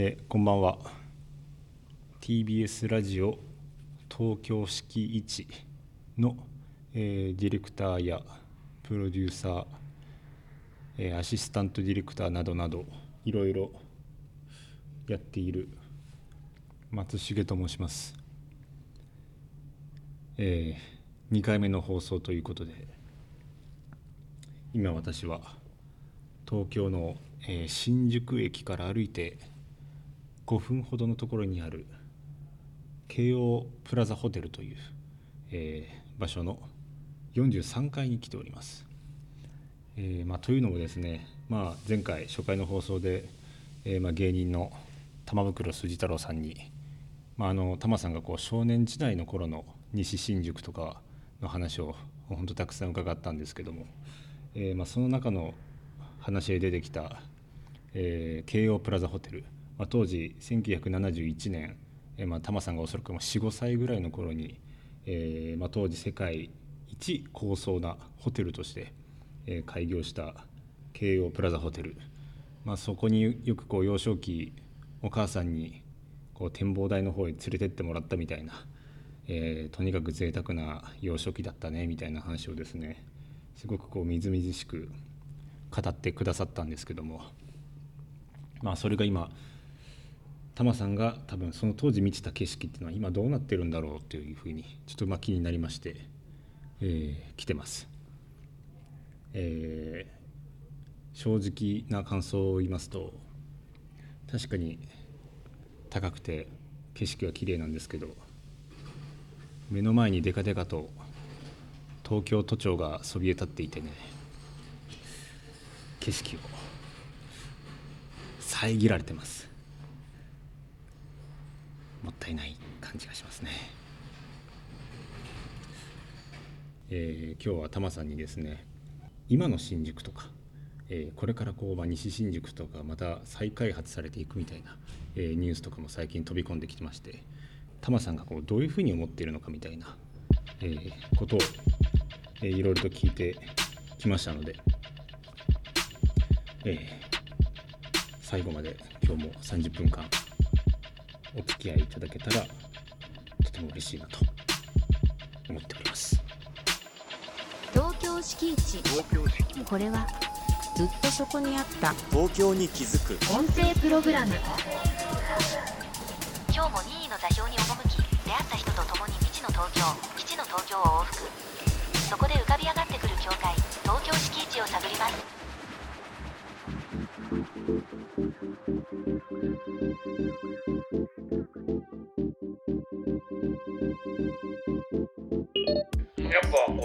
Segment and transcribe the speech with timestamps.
[0.00, 0.78] えーこんばんは。
[2.20, 3.36] TBS ラジオ
[4.08, 5.48] 東京敷一
[6.16, 6.36] の、
[6.94, 8.20] えーディレクターや
[8.84, 9.66] プロデューサー、
[10.98, 12.84] えーアシスタントディレクターなどなど
[13.24, 13.72] いろいろ
[15.08, 15.68] やっている
[16.92, 18.14] 松重と申します、
[20.36, 20.76] え
[21.32, 22.86] 2回目の放送ということで
[24.72, 25.40] 今私は
[26.48, 27.16] 東京の、
[27.48, 29.57] えー新宿駅から歩いて
[30.48, 31.84] 5分ほどのところにある
[33.06, 34.76] 京王プラザホテルという、
[35.52, 36.58] えー場所の
[37.34, 38.84] 43階に来ております。
[39.96, 43.28] えーまあ、というのもですね、まあ、前回初回の放送で、
[43.84, 44.72] えーまあ、芸人の
[45.26, 46.72] 玉袋筋太郎さんに、
[47.36, 51.00] まあ、あの玉さんがこう少年時代の頃の西新宿とか
[51.40, 51.94] の話を
[52.28, 53.86] 本当たくさん伺ったんですけども、
[54.56, 55.54] えまあ、その中の
[56.18, 57.20] 話で出てきた、
[57.94, 59.44] えー京王プラザホテル、
[59.78, 61.76] まあ、当時1971年、
[62.16, 64.60] えーまあ、玉さんがおそらく45歳ぐらいの頃に、
[65.06, 66.50] えーまあ、当時世界
[66.88, 68.92] 一高層なホテルとして、
[69.46, 70.34] えー開業した
[70.92, 71.96] 京王プラザホテル、
[72.64, 74.52] まあ、そこによくこう幼少期
[75.00, 75.82] お母さんに
[76.34, 78.52] こう展望台の方へ連れてってもらったみたいな、
[79.28, 83.04] えーとにかく贅沢な幼少期だったねみたいな話をですね
[83.54, 84.88] すごくこうみずみずしく
[85.70, 87.22] 語ってくださったんですけども。
[88.60, 89.30] まあそれが今
[90.58, 95.94] タマさんが多分その当時見てた景色っていうのは今どうなってるんだろうというふうにちょっとまあ気になりまして、
[96.80, 97.86] えー来てます。
[99.34, 100.18] えー
[101.14, 103.12] 正直な感想を言いますと
[104.30, 104.78] 確かに
[105.90, 106.48] 高くて
[106.94, 108.08] 景色は綺麗なんですけど
[109.70, 110.90] 目の前にデカデカと
[112.04, 113.92] 東京都庁がそびえ立っていてね
[115.98, 116.38] 景色を
[118.40, 119.47] 遮られてます
[122.02, 123.50] もったいない感じがしますね。
[126.90, 128.64] えー今日はタマさんにですね
[129.28, 130.30] 今の新宿とか、
[130.88, 134.76] えーこれからこう、まあ、西新宿とかまた再開発されていくみたいな、
[135.16, 137.22] えーニュースとかも最近飛び込んできてまして
[137.80, 139.96] タマさんがこうどういうふうに思っているのかみたいな、
[140.60, 141.38] えーことを、
[142.42, 143.36] えーいろいろと聞いて
[143.98, 144.56] きましたので、
[146.64, 146.78] えー
[148.22, 150.04] 最後まで今日も30分間
[151.38, 152.46] お付き合いいただけたら
[153.44, 154.18] とても嬉しいなと
[155.48, 156.20] 思っております。
[157.72, 158.82] 東京敷地
[159.64, 160.06] これは
[160.76, 163.14] ずっとそこにあった東京に気づく。
[163.32, 164.34] 音声プログラム。
[166.52, 169.82] 今日も任意の座標に赴き出会った人と共に未知の東京
[170.16, 171.28] 基地の東京を往復。
[172.08, 175.37] そこで浮かび上がってくる境界東京敷地を探ります
[177.98, 178.04] や
[182.24, 182.27] っ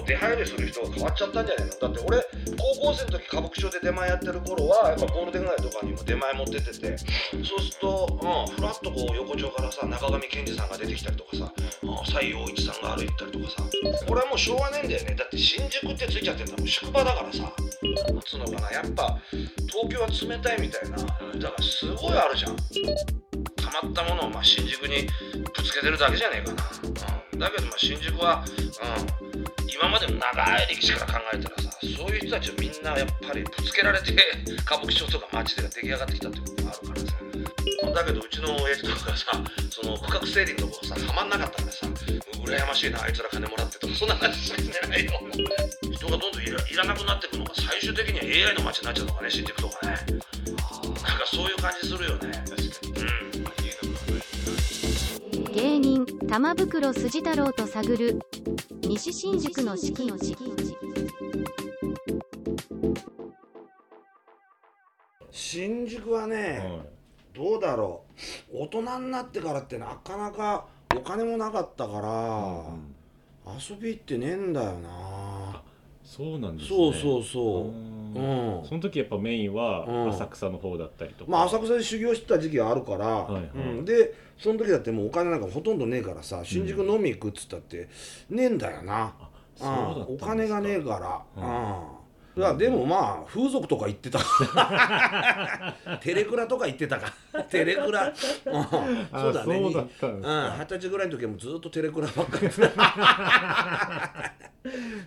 [0.06, 1.74] 出入りする人が変わっちゃったんじゃないの？
[1.74, 2.18] だって俺
[2.58, 6.98] 高校生の時歌舞伎町で出前やってる頃はやっぱゴールデン街とかにも出前持ってってて。
[6.98, 11.54] そうすると、うん、ふらっとこう横丁からさ中上健二さんが出てきたりとかさ
[11.84, 13.64] うん西洋一さんが歩いたりとかさ。
[14.08, 15.16] これはもうしょうがねえんだよね。
[15.16, 17.44] だって新宿ってついちゃってんだもん宿場だからさ。
[17.44, 18.72] なんつうのかな。
[18.72, 19.18] やっぱ
[19.68, 20.98] 東京は冷たいみたいな。
[20.98, 22.56] だからすごいあるじゃん。
[22.56, 25.08] 溜まったものをま新宿に
[25.56, 26.64] ぶつけてるだけじゃねえかな、
[27.32, 28.46] うん、だけどまあ新宿は、
[29.34, 29.43] うん、
[29.74, 34.14] 今までの長い歴史から考えたらさそういう人たちをみんなやっぱりぶつけられて
[34.62, 37.08] 歌舞伎町とか街で出来上がってきたってことがあるからさ。
[37.94, 41.88] だけどうちの親父とかがさその区画整理のとこさはまんなかったんでさ
[42.46, 45.12] 羨ましいなあいつら金もらってとかそんな話しかしてないよ。
[45.92, 46.46] 人がどんどんい
[46.76, 52.63] らなくなってくのが最終的には AI の街になっちゃうのかね新宿とかねなんかそういう感じするよね。
[55.54, 58.20] 芸人玉袋筋太郎と探る
[58.82, 60.36] 西新宿の敷地
[65.30, 66.82] 新宿はね、
[67.36, 68.02] どうだろ
[68.52, 68.64] う。
[68.64, 75.62] 大人になってからってなかなかお金もなかったから、遊び行ってねえんだよな。
[76.04, 76.78] そうなんですね。
[76.78, 78.60] そうそうそううん。
[78.60, 78.66] うん。
[78.66, 79.56] その時やっぱメインうん。
[79.56, 83.44] は浅草の方だったりとか、まあ浅草で修行してた時期があるから、はいはい。
[83.56, 87.90] うん、でその時だってもうお金なんかほとんどねえからさ新宿飲み行くっつったって
[88.30, 89.14] ねえんだよな、
[89.56, 90.06] そうんですか。
[90.08, 90.16] うん。
[90.16, 92.03] お金がねえから、ううん
[92.36, 94.20] んいやでもまあ風俗とか行ってた。
[96.02, 97.14] テレクラとか行ってたか。
[97.50, 98.20] テレクラ、 うん、そ
[99.30, 99.62] うだね。
[99.62, 102.50] そうだったんですうん、か二十歳ぐらいの時はもうずっとテレクラばっかり。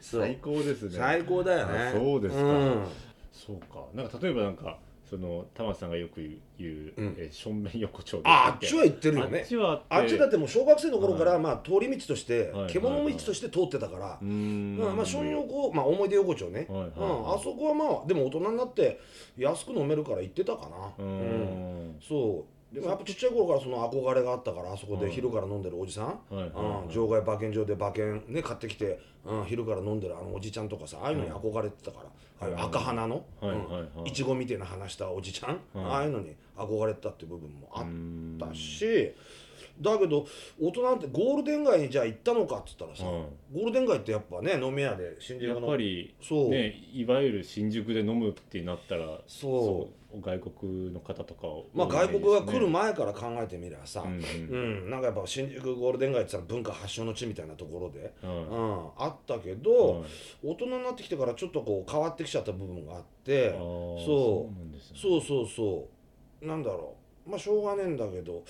[0.01, 0.91] 最高ですね。
[0.97, 1.89] 最高だよね。
[1.89, 2.43] あそうですか。
[2.43, 2.87] ん。
[3.33, 3.87] そうか。
[3.95, 4.79] なんか例えばなんか
[5.09, 6.21] その玉さんがよく
[6.59, 7.17] 言う、うん。
[7.19, 11.41] えー正面横丁でああっちは行ってるよあっねちはあっちだってもう小学生の頃から、はい。
[11.41, 12.73] まあ通り道として、はい。
[12.73, 14.79] 獣道として通ってたから、うーん。
[14.79, 16.91] うんまあ、正面横、まあ、思い出横丁ね、はいはい。
[16.97, 19.01] うん、あそこはまあでも大人になって
[19.37, 21.05] 安く飲めるから行ってたかな。
[21.05, 21.97] うん。
[22.01, 26.53] そうでもやっぱちっちゃい頃からその憧れがあったからあそこではい昼から飲んでるおじさん、うん、
[26.93, 32.07] 場外馬券場で馬券ね買ってきて、うん、昼から飲んでるあのおじちゃんとかさああいうのに憧れてたから、
[32.41, 39.15] ああいう赤鼻の、はいちごみたいな話したおじちゃん、ああいうのに憧れてたっていう部分もあったし、
[39.81, 40.27] だけど
[40.61, 43.23] 大人ってゴールデン街にじゃあ行ったのかっつったらさ、はい。
[43.55, 46.49] ゴールデン街ってやっぱね飲み屋で新宿やのっぱりそう。
[46.49, 54.87] ねいわゆる新宿で飲むってなったらそうう外国の方とかをまあ外国が来る前前から考えてみればさ、うんううん。
[54.89, 54.91] ん。
[54.91, 60.09] なんかやっぱ新宿ゴールデン街って言ったら文化発祥の地みたいなところで、うはん、あったけいど、はい
[60.45, 64.65] 大人になってきてからちょっとこう変わってきちゃった部分があってそう。
[64.73, 64.79] ね。
[64.95, 65.89] そうそうそ
[66.43, 66.47] う。
[66.47, 66.95] なんだろ
[67.27, 67.31] う。
[67.31, 68.43] まあしょうがねえんだけど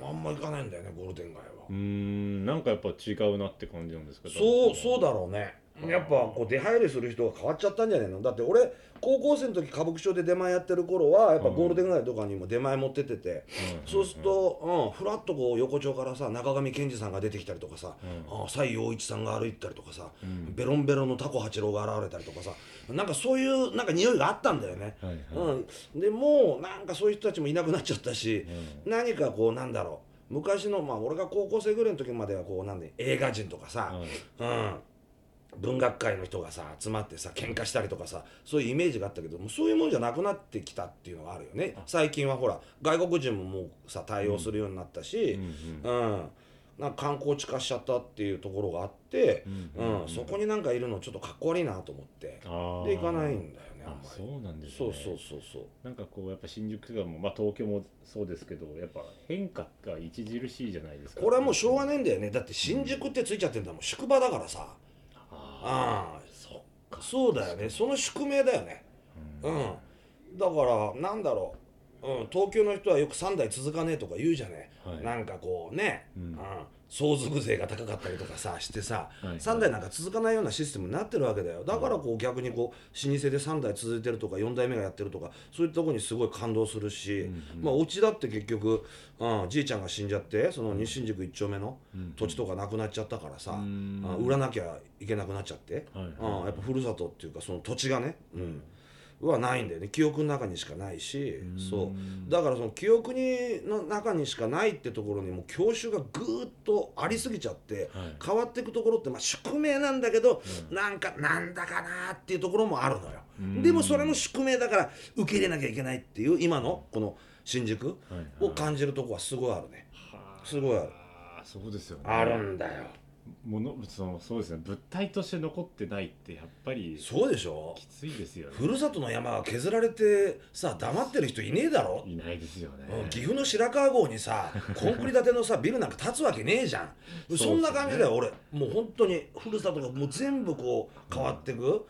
[0.00, 1.42] まああんま行かないんだよねゴールデン街は。
[1.68, 2.44] うーん。
[2.44, 4.28] なんかやっぱ違うなって感じなんですか？
[4.28, 5.38] そうそうだろうね。
[5.38, 8.20] うんやっぱこう出入りする人が変わっちゃったんじゃねえの？
[8.20, 13.44] だって俺高校生の時歌舞伎町で出前やってる頃はやっぱゴールデン街とかにも出前持ってってて、
[13.86, 17.94] そうすると、うん、ふらっとこう横丁からさ中上健二さんが出てきたりとかさ、
[18.28, 20.54] あ西洋一さんが歩いてたりとかさ、ん。
[20.54, 22.50] ベロンベロンのタコ八郎が現れたりとかさ
[22.90, 24.96] なんかそういうなんか匂いがあったんだよね。
[25.34, 28.46] うん、でもうなんかそういう人たちもいなくなっちゃったし、
[28.84, 30.00] 何かこうなんだろ
[30.30, 30.34] う。
[30.34, 33.92] 昔のまあ俺が高校生ぐらいの時まではこうなんで映画人とかさ、
[34.38, 34.74] うん、
[35.58, 41.76] 文学界の人がさ集まってさ喧嘩したりとかさそういうイメージがあったけどもうそういうもんじゃなくなってきたっていうのがあるよね。
[41.86, 45.38] 最近はほら外国人ももうさ対応するようになったし、
[45.84, 46.28] うん。
[46.78, 49.44] なんか観光地化しちゃったっていうところがあって、
[49.76, 52.40] うんそこになんかいるのちょっとかっこ悪いなと思って。
[52.40, 54.08] で行かないんだよねあんあまり。
[54.08, 54.76] そうなんですね。
[54.78, 55.62] そうそうそうそう。
[55.84, 61.20] なんかこうやっぱ新宿とかもまあ東京もそうですけどやっぱ変化が著しいじゃないですか。
[61.20, 62.30] これはもうしょうがないんだよね。
[62.30, 63.82] だって新宿ってついちゃってんだもん。
[63.82, 64.74] 宿場だからさ
[65.62, 66.60] あああそっ
[66.90, 67.68] かそうだよね。
[67.68, 68.84] その宿命だよね。
[69.42, 71.54] うん、だからなんだろ
[72.02, 75.04] う、うん、東京の人はよく3代続かねえとか言うじゃねえ、はい。
[75.04, 76.38] なんかこうね、ううんん
[76.90, 79.36] 相続税が高かったりとかさしてさ、いはい。
[79.36, 81.62] 3代なんか続かないようなシステムになってるわけだよ。
[81.64, 87.30] だからこう逆にこう老舗で3代続いてるとか4代目がやってるとかそういったところにすごい感動するし、
[87.62, 88.84] まあお家だって結局、
[89.20, 91.78] うん、じいちゃんが死んじゃってその西新宿1丁目の
[92.16, 93.58] 土地とかなくなっちゃったからさ、
[94.18, 98.62] 売らなきゃいけなくなっちゃって、はいうん、やっぱふるさとっていうかその土地がね、うん、
[99.20, 99.88] はないんだよね。
[99.88, 101.40] 記憶の中にしかないし。
[101.70, 102.30] そう。
[102.30, 108.16] だからその記憶にの中にしかないってところにもう郷愁がぐーっとありすぎちゃって、はい。
[108.24, 113.20] 変わっていくところってまあ宿命なんだけど、なんかなんだかなっていうところもあるのよ、
[113.62, 118.26] でもそれも宿命だから受け入れなきゃいけないっていう今のこの新宿はいはい。
[118.40, 119.86] を感じるとこはすごいあるね、
[120.44, 120.88] すごいある。
[121.44, 122.04] そうですよね。
[122.06, 122.84] あるんだよ
[123.46, 127.74] ものそのそうですね物体として残ってないってやっぱりそうでしょ？
[127.76, 128.56] きついですよね。
[128.56, 132.88] ふるさとの山が削られてさ黙ってる人いねえだろ、いないですよね。
[133.02, 136.90] うん岐阜の白川郷にさコンクリ建てのさビルなんか建つわけねえじゃん。
[137.28, 138.30] うそんな感じだよ俺。
[138.52, 141.80] もう本当にふるさとがもう全部こう変わってく、はい。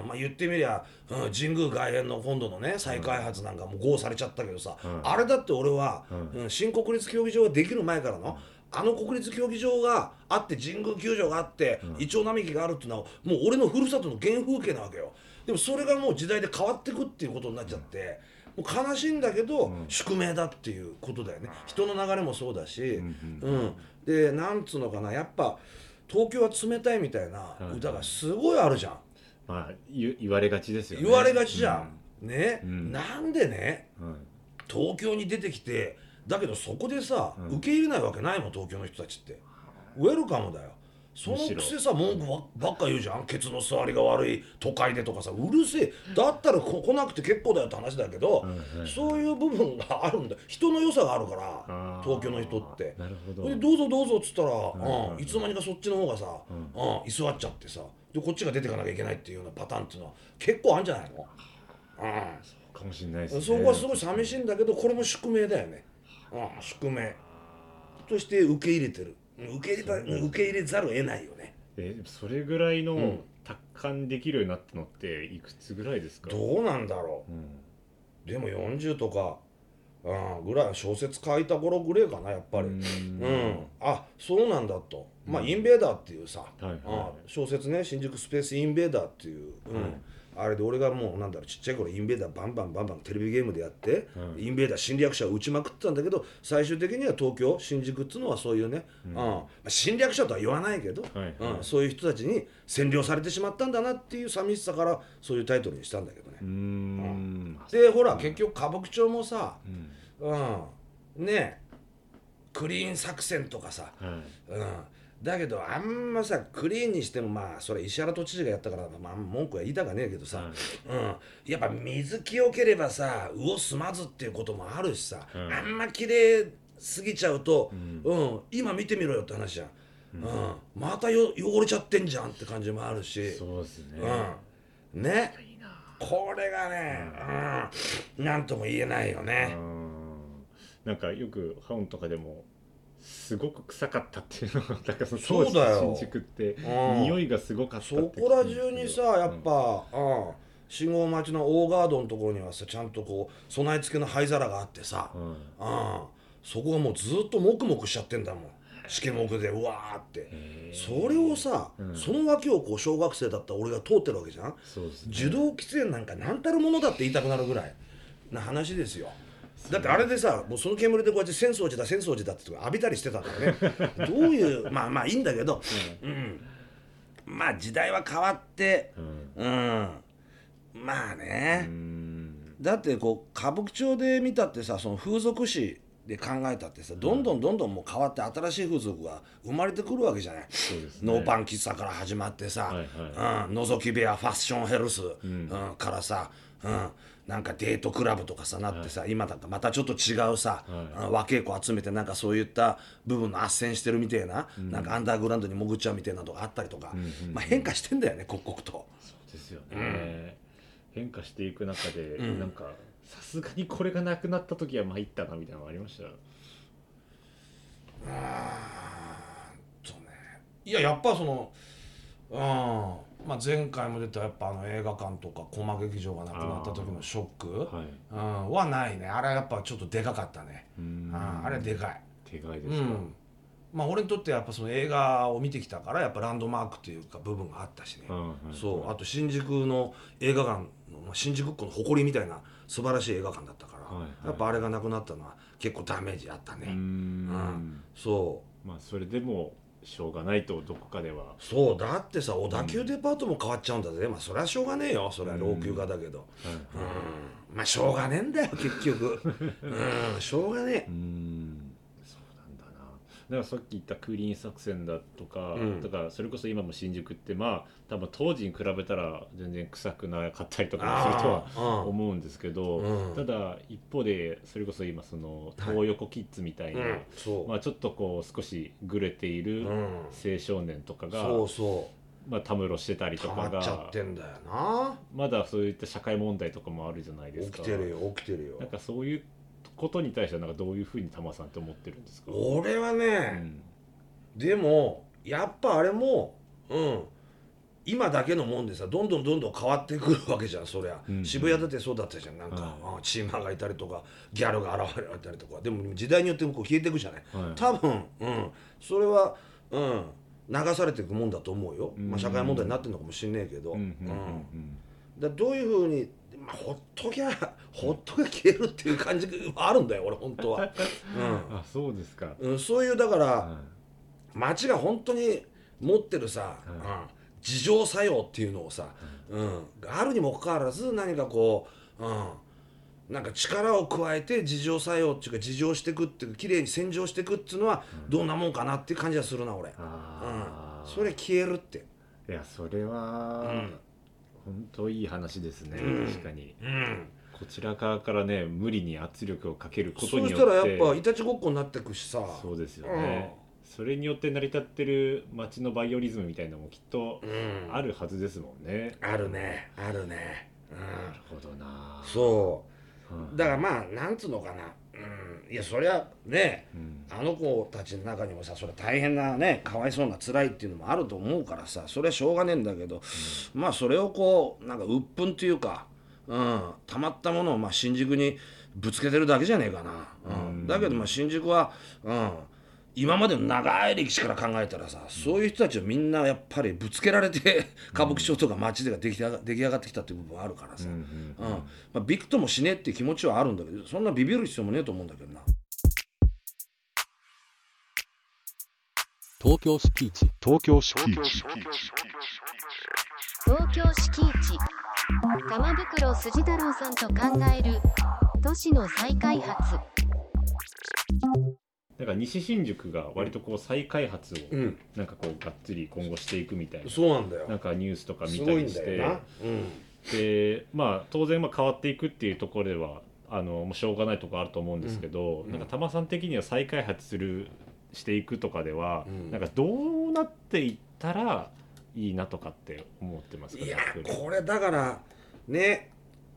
[0.00, 0.08] うん。
[0.08, 5.00] まあ、言ってみりゃ、うん、神宮外苑の今度のね再開発なんかもう合されちゃったけどさ、うん。
[5.04, 8.38] あれだって俺は、ううん新国立競技場ができる前からの、
[8.72, 15.12] あの国立競技場があって神宮球場があって、イチョウ並木があるっていうのはもう俺のふるさとの原風景なわけよ。
[15.46, 18.18] でもそれがもう時代で変わってくっていうことになっちゃって、
[18.56, 21.50] もう悲しいんだけど、宿命だっていうことだよね。
[21.66, 23.74] 人の流れもそうだし、うん
[24.04, 25.56] でなんつうのかなやっぱ
[26.08, 28.98] 東京は冷たいみたいな歌がすごいあるじゃん、
[29.46, 31.06] まあ言言われがちですよね。
[31.06, 31.84] 言われがちじゃ
[32.22, 32.90] ん、ね、ん。
[32.90, 33.88] なんでね
[34.68, 39.40] 東京に出てきてだけどそこでさ、受け入れないわけないもん東京の人たちって。
[39.96, 40.70] ウェルカムだよ。
[41.14, 43.26] そのくせさ文句ばばっか言うじゃん。
[43.26, 45.30] ケツの座りが悪い都会でとかさ。
[45.30, 45.92] うるせえ。
[46.16, 48.46] だったらこ来なくて結構だよって話だけど、
[48.86, 52.94] そういう部分があるんだ人の良さがあるから東京の人って。
[52.96, 53.46] なるほど。
[53.46, 56.70] でどうぞどうぞっつったら、んうんいつの間にかそっちの方がさ、うん。
[57.06, 57.80] 居座っちゃってさ
[58.14, 61.26] でこっちが出てかなきゃいけないっていうようなパターンっていうのは結構あるんじゃないの、
[61.98, 62.78] うん。
[62.78, 63.40] かもしれないですね。
[63.42, 65.84] そこはすごい寂しいんだけどこれも宿命だよね、
[66.32, 67.14] うん、宿命。
[68.08, 69.16] として受け入れてる。
[69.38, 69.96] うん受け入れた
[70.26, 71.54] 受け入れざるを得ないよね。
[71.76, 73.20] えそれぐらいのん。
[73.44, 76.30] 達観できるようになったのっていくつぐらいですか？
[76.30, 77.32] どうなんだろう。
[77.32, 77.36] ん。
[77.36, 79.38] うでも40とか、
[80.04, 82.68] うん、ぐらい小説書いた頃ぐらいかなやっぱり。
[82.68, 83.66] うん。
[83.80, 85.06] あそうなんだと。
[85.26, 89.94] まあ、インベーダーっていうさ、はいはいうん小説ね新宿スペースインベーダーっていう、うん
[90.34, 94.42] あれで俺がもうなんだろうちっちゃい頃インベーダーバンバンバンバンテレビゲームでやって、うん。
[94.42, 99.14] インベーダー侵略者を撃ちまくってたんだけど最終的には東京新宿っつうのはそういうね、うん。
[99.14, 106.38] まあ、侵略者とは言わないけど、はいはいうん、そういう人たちに占領されてしまったんだなっていう寂しさからそういうタイトルにしたんだけどね。
[106.40, 107.58] うーん。
[107.70, 109.56] でほら結局歌舞伎町もさ、
[110.20, 110.70] うん。
[111.18, 111.60] うん、ね
[112.52, 114.58] クリーン作戦とかさ、はい。
[114.58, 114.66] うん、
[115.22, 120.50] だけどあんまさクリーンにしてもまあそれ石原都知事がやったから、まあ、文句は言いたかねえけどさ、
[120.88, 121.14] うん、
[121.44, 125.52] やっぱ水清ければさ魚住まずっていうこともあるしさ、うん。
[125.52, 126.46] あんま綺麗
[126.78, 128.00] すぎちゃうと、ん。
[128.04, 128.40] うん。
[128.50, 129.68] 今見てみろよって話じゃん、
[130.14, 130.54] うん。
[130.74, 133.32] またよ汚れちゃってんじゃんって感じもあるし。
[133.34, 134.00] そうですね。
[134.94, 135.34] うん、ね。
[136.00, 137.12] これがね、
[138.18, 139.54] うん、なんとも言えないよね。
[139.56, 139.92] うん。
[140.84, 142.44] なんかよく本とかでも
[143.02, 145.82] すごく臭かったっていうのがなんかその当時そうだよ。
[145.82, 146.60] の新宿ってう
[147.00, 147.02] ん。
[147.02, 150.30] 匂いがすごかったってそこら中にさやっぱ、うん。
[150.68, 155.22] 信号待ちの大ガードのところにはさちゃんとこう備え付けの灰皿があってさ、うん。
[155.22, 155.36] うん。
[156.42, 158.42] そこがもうずっとモクモクしちゃってんだもん。
[158.88, 160.30] しけもくでうわーって。
[160.72, 161.96] それをさ、うん。
[161.96, 164.46] その脇をこう小学生だった俺が通ってるわけじゃん。
[164.48, 164.54] ね。
[165.08, 167.74] 受動喫煙なんか何たるものだって言いたくなるぐらい
[168.30, 169.08] な話ですよ
[169.70, 173.56] だってあれでさもうその煙でこうやって浅草寺だ浅草寺だって浴びたりしてたからね。
[174.06, 175.62] どういうまあまあいいんだけど、
[176.02, 176.40] うん、
[177.24, 179.44] まあ時代は変わってうん。
[179.44, 179.88] うん。
[180.74, 182.62] まあうね、ん。
[182.62, 190.48] だってこう歌舞伎町で見たってさその風俗誌で考えたってさどんどんどんどんもう変わって新しい風俗が生まれてくるわけじゃない、ね。
[191.02, 195.48] ノーパン喫茶から始まってさ、はいうん、覗き部屋ファッションヘルス、うん。
[195.78, 196.30] からさ、
[196.64, 196.88] うん、
[197.26, 201.06] なんかデートクラブとかさなってさ、今だとまたちょっと違うさ、はい。
[201.06, 206.92] うん若い子集めてなんかそういった部分の斡旋してるみたいな、なんかアンダーグラウンドに潜っちゃうみたいなのとかあったりとか、
[207.32, 208.86] まあ、変化してんだよね刻々と。
[209.00, 210.36] そうですよね、
[210.94, 212.64] 変化していく中で、なんか
[213.04, 216.02] さすがにこれがなくなった時は参ったなみたいなのがありました？
[219.84, 220.08] そうね。
[220.64, 221.52] いややっぱその
[222.30, 222.38] うん
[223.26, 227.86] まあ前回も出たやっぱあの映画館とかコマ劇場がなくなった時のショックはい。
[228.12, 229.06] うん、はないね。
[229.06, 230.66] あれはやっぱちょっとでかかったね。
[230.78, 231.10] うん。
[231.14, 232.00] ああれはでかい。
[232.24, 233.14] 手外ですか、うん。
[233.72, 238.36] まあ俺にとってやっぱその映画を見てきたからやっぱランドマークっていうか部分があったしね、うんはい。
[238.54, 238.90] そう。
[238.90, 240.60] あと新宿の映画館
[240.90, 244.26] の、まあ、新宿っ子の誇りみたいな素晴らしい映画館だったから、はいはい。
[244.26, 247.82] やっぱあれがなくなったのは結構ダメージあったね、うん。
[247.94, 248.68] そう。
[248.68, 249.52] まあそれでも
[249.84, 251.34] しょうがないとどこかでは。
[251.38, 255.10] そうだってさ小田急デパートも変わっちゃうんだぜ、まあそれはしょうがねえよ。
[255.12, 256.56] それは老朽化だけど、はいう
[257.54, 257.56] ん。
[257.56, 259.20] まあしょうがねえんだよ結局。
[259.62, 260.20] うん。
[260.20, 261.02] しょうがねうーん
[261.42, 261.61] そうなん
[263.32, 265.80] だからさっき言ったクリーン作戦だとか、うん。
[265.80, 273.14] だからそれこそ今も新宿ってまあ多分当時に比べたら全然臭くなかったりとかもするとは思うんですけど、うん。
[273.14, 279.96] ただ一方でそれこそ今その東横キッズみたいな、え、うん、まあちょっとこう少しぐれているうん。
[280.32, 281.90] 青少年とかが、そうそ
[282.28, 284.98] まあたむろしてたりうとか溜まっちゃっがてんだよな。
[285.14, 287.56] まだそういった社会問題とかもあるじゃないですか。
[287.56, 288.58] 起きてるよ起きてるよ。
[288.60, 289.22] なんかそういう
[289.82, 292.30] ことに対してはなんかどういうふうに玉さんって思ってるんですか？
[292.32, 293.60] 俺はうね、ん。
[294.36, 296.34] でもやっぱあれも
[296.70, 297.02] うん。
[297.84, 302.38] 今だけのもんでさどんどんどんどん変わってくるわけじゃんそりゃ、うん渋谷だってそうだったじゃん。
[302.38, 305.60] なんか、はうんチーマーがいたりとかギャルが現れたりとか。
[305.60, 307.54] でも時代によってこう消えていくじゃない、はい。
[307.56, 309.34] 多分、うん、それは、
[309.72, 310.04] うん、
[310.48, 313.94] 流されていくもんだと思うよ、まあ、社会問題になってるのかもしんねえけど、うんうんうん。
[314.54, 314.78] うん。
[315.18, 316.08] だどういうふうに、
[316.44, 317.30] まあ、ほっときゃ
[317.72, 320.62] ほっときゃ消えるっていう感じがあるんだよ俺本当は、
[321.50, 322.34] あそうですか。
[322.38, 323.60] うんうん、そういうだから、は
[324.34, 325.44] 街が本当に
[325.80, 326.82] 持ってるさ、うん、
[327.46, 328.88] 自浄作用っていうのをさ、
[329.30, 329.66] うん。
[329.80, 331.68] があるにもかかわらず何かこ
[331.98, 332.28] う、うん、
[333.08, 340.44] なんか力を加えて自浄作用っていうか自浄していくっていうか綺麗に洗浄していくっていうのはどんなもんかなっていう感じがするな俺、うん。
[340.84, 341.84] それ消えるって、
[342.28, 343.74] いやそれは、うん
[344.44, 346.06] 本当いい話ですね、うん。
[346.06, 346.54] 確かに。
[346.62, 352.24] うん、こちら側からね無理に圧力をかけることそうによってしたらやっぱいたちごっこになってくしさ。
[352.40, 353.34] そうですよね、
[353.64, 362.66] それによって成り立ってる街のバイオリズムみたいなのもきっとうん、あるはずですもんね、あるねあるね、うなるほどな、ん、そう。
[362.66, 362.71] うん
[363.34, 364.64] だからまあなんつうのかな、
[364.94, 366.92] うん、いやそりゃねうん。
[367.10, 373.02] あの子たちの中にもさそれ大変なねかわいそうな辛いっていうのもあると思うからさそれはしょうがねえんだけど、
[373.54, 375.86] まあそれをこうなんか鬱憤っていうか、
[376.26, 378.38] うん、たまったものをまあ新宿に
[378.74, 379.90] ぶつけてるだけじゃねえかな、
[380.24, 380.46] うん。
[380.46, 380.66] うん。
[380.66, 381.70] だけどまあ新宿は、
[382.02, 382.30] うん、
[382.94, 395.40] 今までの長い歴史から考えたらさ、そういう人たちをみんなやっぱりぶつけられて 歌舞伎町とか街でが出来上が出来上がってきたっていう部分はあるからさ、うんまあ、びくともしねえって気持ちはあるんだけどそんなビビる必要もねえと思うんだけどな。
[399.40, 400.30] 東京スピーチ。
[400.40, 401.42] 東京スピーチ。
[403.44, 404.56] 東京敷地
[405.48, 407.14] 玉袋筋太郎さんと考
[407.58, 407.80] える
[408.40, 409.78] 都市の再開発
[412.04, 417.46] なんか西新宿が割とこう再開発をうん、なんかこうがっつり今後していくみたいなそうなんだよ。
[417.46, 418.80] なんかニュースとか見すごいたりして。
[418.80, 419.08] んだよ。
[419.08, 419.20] な。
[419.44, 419.64] うん。
[420.10, 425.52] でまあ当然まあ変わっていくっていうところではあのもうしょうがないところあると思うんですけど、うん。
[425.52, 427.46] なんか玉さん的には再開発する
[427.92, 429.30] していくとかでは、うん。
[429.30, 431.50] なんかどうなっていったら
[431.94, 433.64] いいなとかって思ってますか？
[433.64, 435.00] いやこれだから
[435.46, 435.90] ね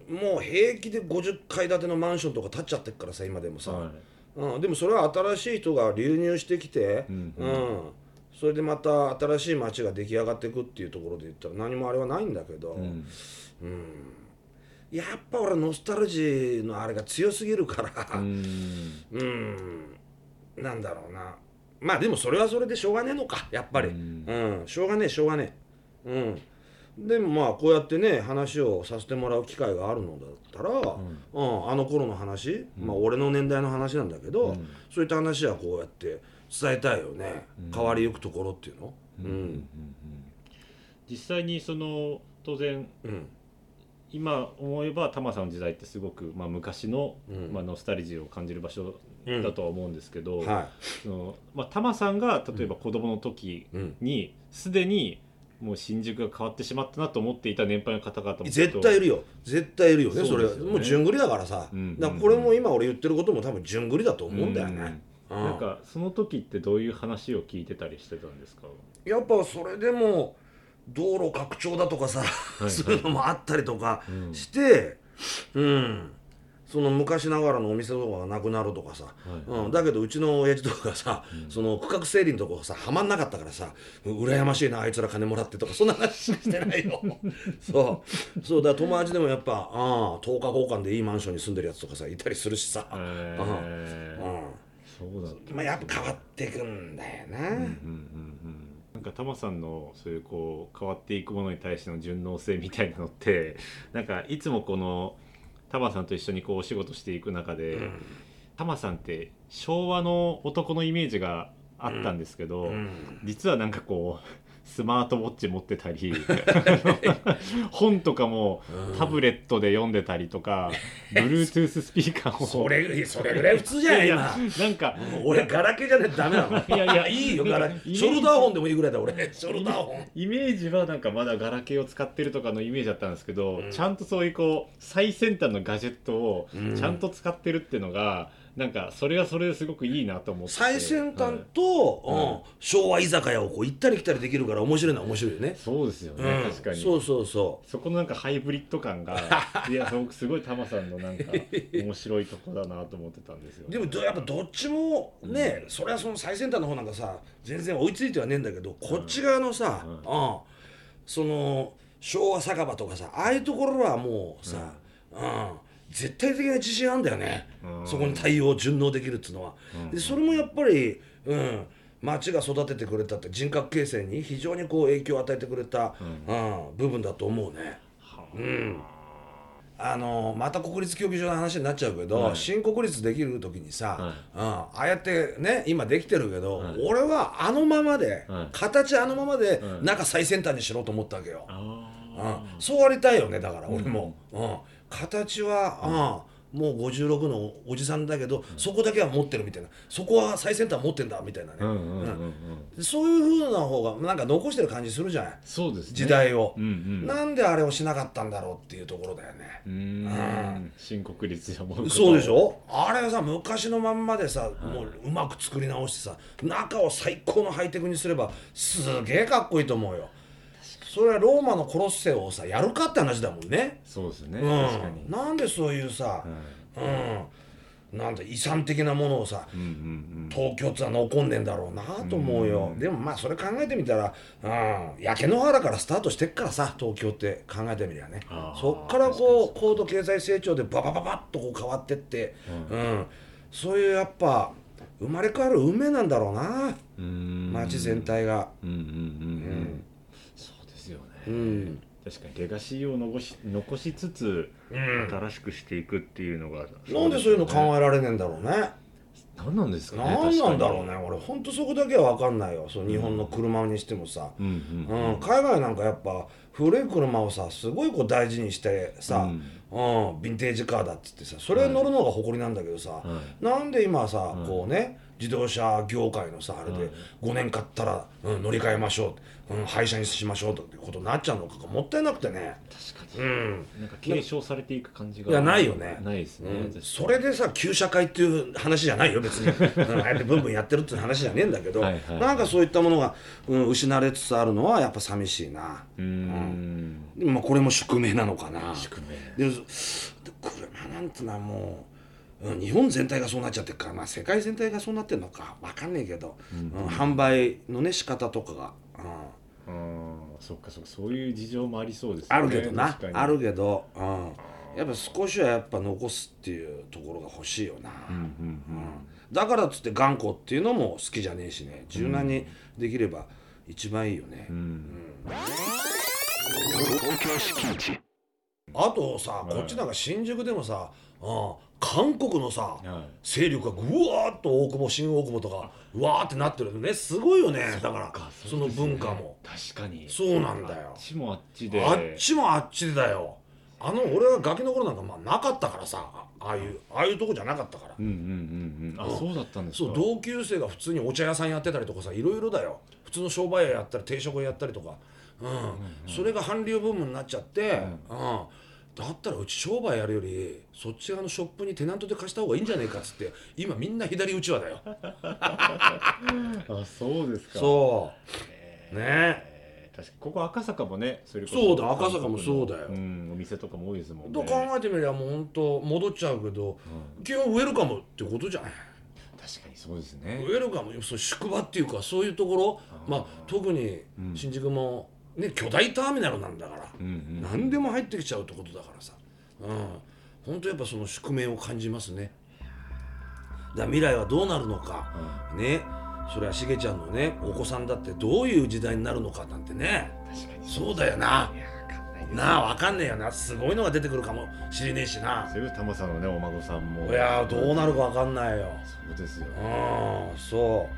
[0.08, 3.92] もう平気で50階建てのマンションとか建っちゃってっからさ今でもさ、はい
[4.36, 7.80] うん、でもそれは新しい人が流入してきて、うんうん。
[8.38, 13.06] それでまた新しい街が出来上がっていくっていうところで言ったら何もあれはないんだけど、うん。
[13.62, 13.86] うん。
[14.92, 19.04] やっぱ俺ノスタルジーのあれが強すぎるからうん。
[19.12, 20.64] うん。
[20.64, 21.36] なんだろうな。
[21.80, 24.68] まあでもそれはそれでしょうがねえのかやっぱり、ううんん。
[24.68, 25.56] しょうがねえしょうがね
[26.06, 26.10] え。
[26.10, 26.42] うん
[26.98, 31.70] でもまあこうやってね話をさせてもらう機会があるのだったら、うん。
[31.70, 34.68] あの頃の話、まあ俺の年代の話なんだけど、うん。
[34.90, 36.22] そういった話はこうやって
[36.62, 37.72] 伝えたいよね、うん。
[37.72, 38.94] 変わりゆくところっていうの？
[39.20, 39.26] うん。
[39.26, 39.32] うん。
[39.34, 39.42] うん。
[39.42, 39.66] うん
[41.08, 43.28] 実際にその当然うん。
[44.12, 47.52] 今思えばタマさんの時代ってすごく、まあ、昔の、うん。
[47.52, 50.70] まあ、ノスタルジーを感じる場所だとは思うんですけど、は
[51.04, 55.22] そのまあ、タマさんが例えば子供の時い、うん、にすでに
[55.66, 59.24] もう新宿が変わってしまったなと思っていた年配の方々も絶対いるよ。
[59.44, 68.68] 絶対いるよねそれもう順繰りだからさ、うんだからこれも今俺言ってることも多分順繰りだと思うんだよね、うんなんかその時ってどういう話を聞いてたりしてたんですか？
[69.06, 70.36] やっぱそれでも
[70.90, 72.70] 道路拡張だとかさ、い。
[72.70, 74.34] そういうのもあったりとかうん。
[74.36, 74.98] して
[75.56, 76.12] うん、
[76.66, 79.66] その昔ながらのお店とかがなくなるとかさ、はい。
[79.66, 83.74] うん、だけどうちの親父とかがさ、その区画整理のとこさはまんなかったからさ
[84.04, 87.02] 羨ましいなあいつら金もらってとかそんな話してないよ。
[87.62, 88.04] そ
[88.36, 88.46] う。
[88.46, 88.62] そう。
[88.62, 93.38] だから友達でもやっぱああ10日交換でいいマンションに住んでるやつとかさいたりするしさ、うん。
[94.98, 97.64] そうだまあ、やっぱ変わってくんだよな、うんうんうんう
[98.48, 98.66] ん。
[98.94, 103.58] なんかタマさんのそういうこう変わっていくものに対しての順応性みたいなのって
[103.92, 105.18] なんかいつもこの
[105.70, 107.90] タマさんと一緒にこうお仕事していく中で、
[108.58, 113.20] タマさんって昭和の男のイメージがあったんですけど、うん。
[113.24, 116.14] 実はなんかこうスマートウォッチ持ってたり
[117.72, 118.64] 本とかも
[118.98, 120.72] タブレットで読んでたりとか、
[121.14, 124.66] Bluetooth スピーカーをそれそれぐらい普通じゃないいや今。
[124.66, 126.58] なんか俺ガラケーじゃねえダメなの。
[126.58, 129.14] いやいやいいよガラショルダーホンでもいいぐらいだ俺。
[129.32, 130.06] ショルダーホン。
[130.16, 133.72] イメージはなんかまだガラケーを使ってるとかのイメージだったんですけど、うん。
[133.72, 142.26] ちゃんとそういうこう最先端のガジェットをうんちゃんと使ってるっていうのが、なんかそれはそれですごくいいなと思って最先端はいと、はい。
[142.26, 142.40] うん。
[142.60, 146.50] 昭和居酒屋をこう行ったり来たりできるから面白いのは面白いよね、そうですよね、うん。
[146.52, 146.82] 確かに。
[146.82, 149.20] そうそうそそこのなんかハイブリッド感が
[149.70, 151.34] いや僕すごいタマさんのなんか
[151.74, 159.92] 面白いとこだなと思ってたんですよ、うでもどやっぱどっちもね、それはその最先端の方なんかさ全然追いついてはねえんだけどこっち側のさ、うん。
[159.92, 160.38] うん。
[161.06, 164.58] その昭和酒場とかさああいうところはもうさ、
[165.12, 165.65] うん
[165.96, 167.88] 絶対的な自信あるんだよね、うん。
[167.88, 169.92] そこに対応順応できるっていうのは、うん。
[169.92, 171.66] でそれもやっぱり、うん、
[172.02, 175.96] 町が育ててくれたって人格形成に非常にこう影響を与えてくれた、
[176.28, 176.76] うん。
[176.76, 177.80] 部分だと思うね。
[178.02, 178.82] はうん。
[179.78, 182.36] あのまた国立競技場の話になっちゃうけど、はい。
[182.36, 184.38] 新国立できる時にさ、はい。
[184.38, 186.76] うん、ああやってね今できてるけど、はい。
[186.86, 188.48] 俺はあのままで、はい。
[188.52, 191.46] 形あのままで、はい中最先端にしろと思ったわけよ。
[191.48, 194.58] あうん、そうありたいよねだから俺も、うん
[194.96, 199.70] 形は、うん、もう56のおじさんだけど、そこだけは持ってるみたいな。
[199.90, 202.34] そこは最先端持ってんだみたいなね、ーうんうんうんうん。
[202.78, 202.84] うん。
[202.84, 205.40] そういう風な方がなんか残してる感じするじゃない？
[205.44, 205.94] そうですね。
[205.96, 207.08] 時代を、うんうん。
[207.08, 209.62] なんであれをしなかったんだろうっていうところだよね。
[209.66, 210.72] うーん。
[210.78, 212.58] 新国立じゃもうそうでしょ？
[212.70, 220.08] あれはさ昔のまんまでさ、もううまく作り直してさ中を最高のハイテクにすればすげえかっこいいと思うよ
[220.96, 226.24] それはローマのコロッセオをさやるかって話だもんね、そうですね、うん、確かに、なんでそういうさ、
[227.92, 229.70] うん、なんだ遺産的なものをさうんうんう
[230.28, 230.30] ん。
[230.30, 238.22] 東京ってのは残んねえんだろうなと思うよ、でもまあそれ考えてみたら、うん、焼け野原からスタートしてっからさ東京って考えてみりゃね。
[238.62, 242.36] そっからこう高度経済成長でババババッとこう変わってって、
[242.72, 243.06] うん。
[243.52, 244.54] そういうやっぱ
[245.00, 246.74] 生まれ変わる運命なんだろうな。
[246.98, 248.48] 街全体が。
[248.64, 248.82] うんうんうん。
[248.82, 249.84] うん、
[251.28, 251.80] うん。
[252.04, 255.08] 確かにレガシーを残し残しつつうん。
[255.10, 258.72] 新しくしていくっていうのが、なんでそういうの考えられねえんだろうね。
[259.38, 262.68] 何なんですかねなんなんだろうね俺ほんとそこだけは分かんないよ。
[262.70, 265.14] そう日本の車にしてもさ、にうんうん。
[265.14, 269.42] うん、海外なんかやっぱ古い車をさすごいこう大事にしてさ、うん。
[269.72, 276.90] ヴィンテージカーだっつってさそれ乗るのが誇りなんだけどさ、はなんで今さ、うんこうね自動車業界のさあれではい
[277.22, 279.16] 5年買ったら、うん、乗り換えましょ
[279.50, 282.58] う、うん、廃車にしましょうってことになっちゃうのかがもったいなくてね。
[282.94, 283.66] 確かに、うん。
[283.80, 285.32] なんか継承されていく感じが。
[285.32, 286.00] いやないよね。
[286.04, 286.82] ないですね、うん。
[286.82, 289.48] それでさ旧社会っていう話じゃないよ別に、
[289.84, 293.16] うん、ああやってブンブンやってるっていう話じゃねえんだけどはいはいなんかそういったものが、
[293.48, 295.84] うん、失われつつあるのはやっぱ寂しいな。
[295.98, 297.02] うーん。
[297.18, 298.76] まあこれも宿命なのかな。
[298.76, 299.02] 宿
[299.38, 299.50] 命。
[299.50, 299.62] でで
[300.42, 301.95] 車なんてのはもう、
[302.44, 306.70] うん、日本全体がそうなっちゃってるからまあ世界全体がそうなってるのかわかんねえけど、うん。
[306.88, 308.74] 販売のね仕方とかが、
[309.68, 312.28] うん、そっかそっかそういう事情もありそうですね。
[312.36, 314.32] あるけどなあるけど、うん、
[314.78, 318.62] やっぱ少しはやっぱ残すっていうところが欲しいよな、うんうんうん。
[319.32, 321.86] だからっつって頑固っていうのも好きじゃねえしね。
[321.90, 322.46] 柔軟に
[322.78, 323.26] できれば
[323.68, 324.56] 一番いいよね、うん。
[324.56, 324.60] う
[325.30, 325.34] ん。
[328.74, 329.56] あとさはい。
[329.56, 333.28] こっちなんか新宿でもさ、うん、韓国のさはい。
[333.28, 336.94] 勢力がぐわーっと大久保新大久保とかうわーってなってるのね。
[336.94, 337.80] すごいよね。
[337.82, 339.36] だからかその文化も。
[339.44, 340.08] 確かに。
[340.10, 340.94] そうなんだよ。
[340.96, 341.84] あっちもあっちで。
[341.84, 343.36] あっちもあっちでだよ。
[343.80, 347.96] あの俺がガキの頃なんかまあなかったからさあああいうああいうとこじゃなかったから。
[348.00, 349.02] うんうんうんうん。
[349.02, 349.18] あうん。
[349.18, 349.86] そうだったんですか？
[349.88, 352.80] そう同級生が普通にお茶屋さんやってたりとかさいろいろだよ。
[353.04, 354.96] 普通の商売屋やったり定食屋やったりとか、
[355.42, 356.12] うん。
[356.12, 358.40] それが韓流ブームになっちゃって、うん
[358.96, 364.80] だったらうち商売やるよりそっち側のショップにテナントで貸した方がいいんじゃねえかっつって今みんな左うちわだよ。
[364.86, 367.60] あそうですか。
[367.60, 368.12] そ
[368.92, 368.96] う。
[368.96, 369.02] ね。
[369.02, 369.56] えー
[369.96, 370.20] 確かに。
[370.20, 372.90] ここ赤坂もねそれこそうだ赤坂もそうだよ。
[372.90, 374.34] んお店とかも多いですもんね。
[374.34, 376.78] と考えてみりゃもうほんと戻っちゃうけど
[377.24, 378.72] 基本ウェルカムってことじゃない。
[379.40, 380.44] 確かにそうですね。
[380.48, 382.82] ウェルカムそう宿場っていうかそういうところ。
[383.08, 384.36] まあ特にうん。
[384.36, 389.14] 新宿も、ね、巨大ターミナルなんだから、うんうん何でも入ってきちゃうってことだからさ。
[389.62, 389.88] うん。
[390.46, 392.32] 本当やっぱその宿命を感じますね。
[393.76, 395.12] だ未来はどうなるのか。
[395.58, 395.82] ね。
[396.34, 400.12] それはしげちゃんのねお子さんだってどういう時代になるのかなんてね。
[400.34, 400.68] 確かに。
[400.68, 401.52] そうだよな。
[402.32, 403.32] なあわかんねえよな。
[403.32, 405.48] すごいのが出てくるかもしれねえしな。
[405.52, 407.08] それタマさんのねお孫さんも。
[407.10, 408.72] いやーどうなるかわかんないよ。
[409.08, 409.48] そうですよ。
[409.48, 410.90] うんそ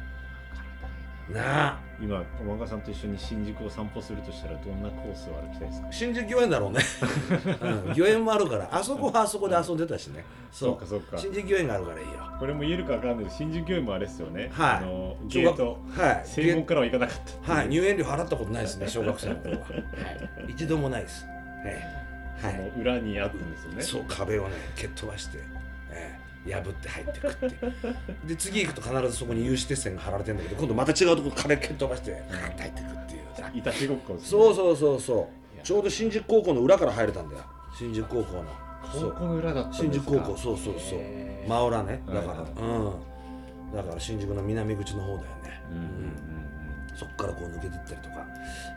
[1.29, 1.33] う。
[1.33, 5.87] なあ今お孫さんと一緒に新宿を散歩するとしたらどんなコースを歩きたいですか？
[5.91, 6.79] 新宿御苑だろうね、
[7.89, 10.23] うん、御苑もあるからあそこはあそこで遊んでたしね。
[10.51, 10.77] そう。
[10.77, 11.17] かそうか。
[11.17, 12.13] 新宿御苑があるからいいよ。
[12.39, 13.17] これも言えるかわかんない。
[13.19, 14.49] けど新宿御苑もあれですよね。
[14.53, 14.77] はい。
[14.77, 15.79] あのゲート。
[15.89, 16.21] はい。
[16.25, 17.53] 正門からは行かなかった。
[17.53, 17.67] はい。
[17.69, 19.67] 入園料払ったことないですね小学生の頃は、 は
[20.47, 21.25] い、一度もないです。
[21.25, 23.81] はい、はい、その裏にあったんですよね。
[23.81, 25.56] そう壁をね蹴っ飛ばして、ええ
[26.53, 27.49] 破って入ってくって
[28.25, 33.27] で次行くと必ずそこに有刺鉄線が張られてるんだけど今度また違うところ壁蹴っ飛ばしてガーッて入ってくっていう。
[33.37, 34.29] さいたちごっこですね。
[34.29, 35.29] そうそうそうそ
[35.61, 35.65] う。
[35.65, 37.43] ちょうど新宿高校の裏から入れたんだよ。
[37.77, 38.45] 新宿高校の。
[38.93, 40.99] 高校の裏だった新宿高校そうそうそう。
[41.47, 42.01] 真裏ね。
[42.07, 42.91] だから、うん。
[43.75, 46.27] だから新宿の南口の方だよね、うんうんうん
[46.97, 48.25] そっからこう抜けてったりとか。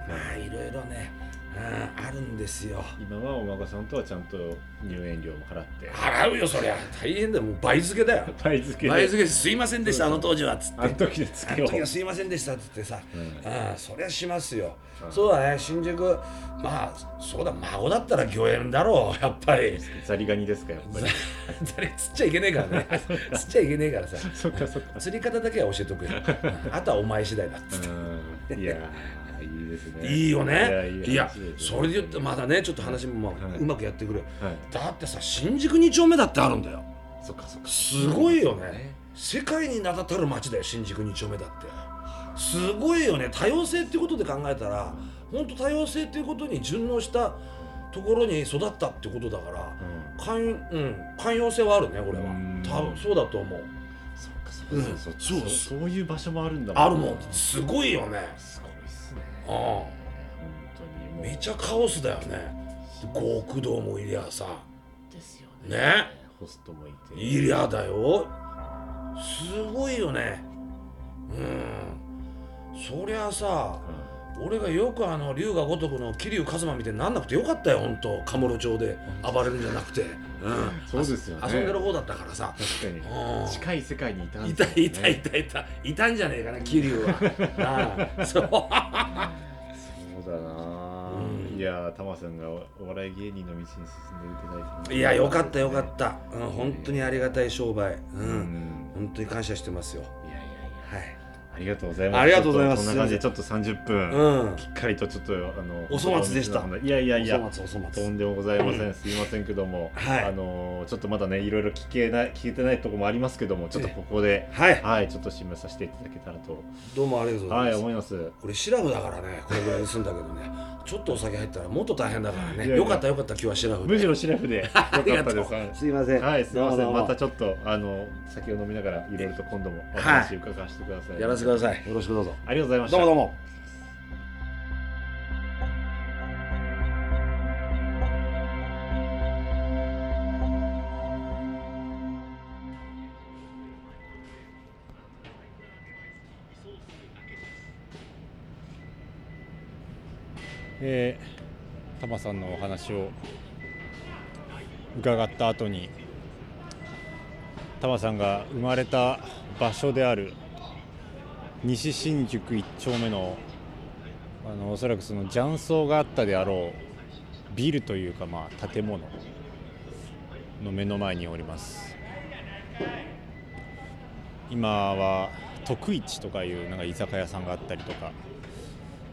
[0.07, 1.11] まあいろいろね、
[1.57, 2.85] うん、あるんですよ。
[2.99, 5.91] 今はお孫さんとはちゃんと入園料も払って。
[5.91, 6.77] 払うよそりゃ。
[7.03, 7.45] 大変だよ。
[7.45, 8.27] もう倍付けだよ。
[8.43, 8.83] 倍付け。
[8.85, 9.29] で倍付け。
[9.29, 10.07] すいませんでした。
[10.07, 10.55] あの当時は。
[10.55, 10.81] っつって。
[10.81, 11.65] あの時であ付けを。
[11.65, 12.55] の時はすいませんでした。
[12.55, 13.51] っつってさ、うん。
[13.51, 15.13] ああそりゃしますよ、うん。
[15.13, 16.19] そうだね新宿。
[16.63, 19.79] まあそうだ孫だったら御苑だろうやっぱり。
[20.07, 21.07] ザリガニですかやっぱり。
[21.77, 22.87] 誰釣っちゃいけねえからね。
[23.35, 24.17] 釣っちゃいけねえからさ。
[24.35, 25.01] そっかそっか。
[25.01, 26.11] 釣り方だけは教えとくよ。
[26.13, 27.89] うんあとはお前次第だっつって。
[27.89, 28.61] うん。
[28.61, 28.79] いやー
[29.45, 30.09] いいですね。
[30.09, 30.91] いいよね。
[31.07, 33.59] いやそれで言ってまだねちょっと話もまあはい。
[33.59, 34.57] うまくやってくれ、はい。
[34.71, 36.83] だってさ新宿2丁目だってあるんだよ。
[37.23, 37.69] そっかそっか。
[37.69, 38.95] すごいよね。
[39.15, 41.67] 世界に名だたる街だよ新宿2丁目だって。
[42.37, 43.29] すごいよね。
[43.31, 44.95] 多様性っていうことで考えたら
[45.31, 47.35] 本当多様性っていうことに順応した
[47.93, 50.25] ところに育ったってことだからうん。
[50.25, 52.25] 寛,、うん、寛容性はあるね俺は。
[52.25, 52.63] うん。
[52.65, 53.61] 多分そうだと思う。
[54.17, 54.85] そっかそうん。
[54.85, 57.17] っかそうそうそういう場所もあるんだあるもん。
[57.31, 58.21] すごいよね。
[58.39, 58.60] す
[59.51, 59.87] 本
[60.77, 62.61] 当にめちゃカオスだよね。
[63.15, 64.47] 極道もいりゃさ
[65.13, 65.77] ですよね。
[65.77, 66.21] ね。
[66.39, 67.15] ホストもいて。
[67.15, 68.27] いりゃだよ。
[69.21, 70.43] すごいよね。
[71.37, 72.81] うん。
[72.81, 73.79] そりゃさ
[74.43, 80.03] 俺がよくあの龍が如くの桐生一馬みたいになんなくてよかったよ本当カムロ町で暴れるんじゃなくて、
[80.43, 81.43] うん、そうですよね。
[81.53, 82.55] 遊んでる方だったからさ。
[82.59, 83.45] 確 かうん。
[83.45, 84.55] に近い世界にいたんね。
[84.55, 85.65] たいたいたいた。
[85.85, 87.15] いたんじゃねえかな桐生は。
[87.59, 88.49] ああそう。
[90.23, 90.51] そうだな、
[91.53, 91.59] うん。
[91.59, 93.91] いやタマさんがおお笑い芸人の道に進んでい
[94.49, 98.21] ただいていやよかったよかった、うん、本当にありがたい商売、うん。
[98.21, 98.91] うん。
[98.95, 100.03] 本当に感謝してますよ。
[100.03, 100.43] いやいやい
[100.93, 100.99] や。
[100.99, 101.17] はい。
[101.17, 101.20] あ
[101.61, 102.21] りがとうございます。
[102.21, 102.87] ありがとうございます。
[102.87, 104.57] こんな感じでちょっと30分、うん。
[104.57, 106.65] きっかりとちょっとあのお粗末でした。
[106.83, 108.05] いやいやいやお粗末お粗末。
[108.05, 110.25] とんでもございません、すいませんけども、はい。
[110.25, 114.83] あのちょっとまだねいろいろ聞けない聞けてないところもありますけどもちょっとここではい。
[114.83, 116.63] はいちょっと締めさせていただけたらと。
[116.97, 118.33] どうもありがとうござはいいます、思います。
[118.41, 120.51] これシラフだからねこれぐらいにすんだけどね。
[120.87, 122.77] ちょっとお酒入ったらもっと大変だからね。
[122.77, 123.93] よかったよかった今日はシラフで。
[123.93, 124.69] むしろシラフで。
[125.31, 125.53] す。
[125.53, 125.71] はい。
[125.73, 126.23] すいません。
[126.23, 126.93] はい、すみません。
[126.93, 131.21] またちょっとあの酒を飲みながらいろいろと今度もお話伺わせてください。
[131.21, 131.89] やらせてください。
[131.89, 132.35] よろしくどうぞ。
[132.47, 132.97] ありがとうございました。
[132.97, 133.51] どうもどうも。
[150.83, 153.11] えー、タマさんのお話を
[154.99, 155.91] 伺った後に
[157.83, 159.21] タマさんが生まれた
[159.61, 160.33] 場所である
[161.63, 163.37] 西新宿1丁目の
[164.47, 169.05] あのおそらくその雀荘があったであろうビルというかまあ建物
[170.65, 171.95] の目の前におります。
[174.51, 175.31] 今は
[175.65, 178.11] 徳市とかいうなんか居酒屋さんがあったりとか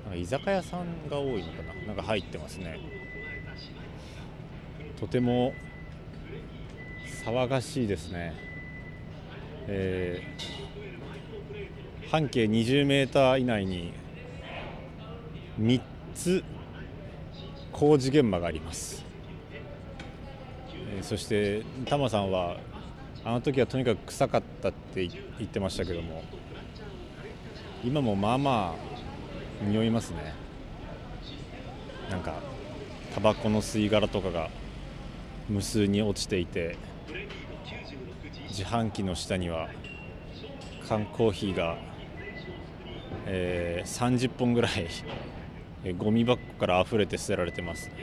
[0.06, 1.88] なんか居酒屋さんが多いのかな？
[1.88, 2.80] なんか入ってますね。
[5.00, 5.54] とても
[7.26, 8.47] 騒がしいですね。
[9.68, 10.58] えー
[12.10, 13.92] 半径20メーター以内に
[15.60, 15.82] 3
[16.16, 16.42] つ
[17.74, 19.04] 工事現場があります、
[20.96, 22.58] えーそしてタマさんは
[23.26, 26.24] あの時はとにかく臭かったって言ってましたけども
[27.84, 28.74] 今もまあま
[29.62, 30.34] あ匂いますね。
[32.10, 32.36] なんか
[33.14, 34.50] タバコの吸い殻とかが
[35.50, 36.78] 無数に落ちていて
[38.58, 39.70] 自販機の下には
[40.90, 41.78] 缶コーヒーが、
[43.28, 44.88] えー30本ぐらい
[45.84, 47.96] えーゴミ箱から溢れて捨てられてますちょっ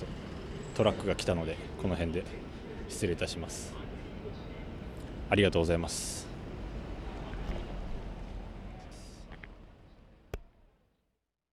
[0.00, 0.06] と
[0.78, 2.24] トラックが来たのでこの辺で
[2.88, 3.72] 失礼いたします。
[5.30, 6.23] ありがとうございます。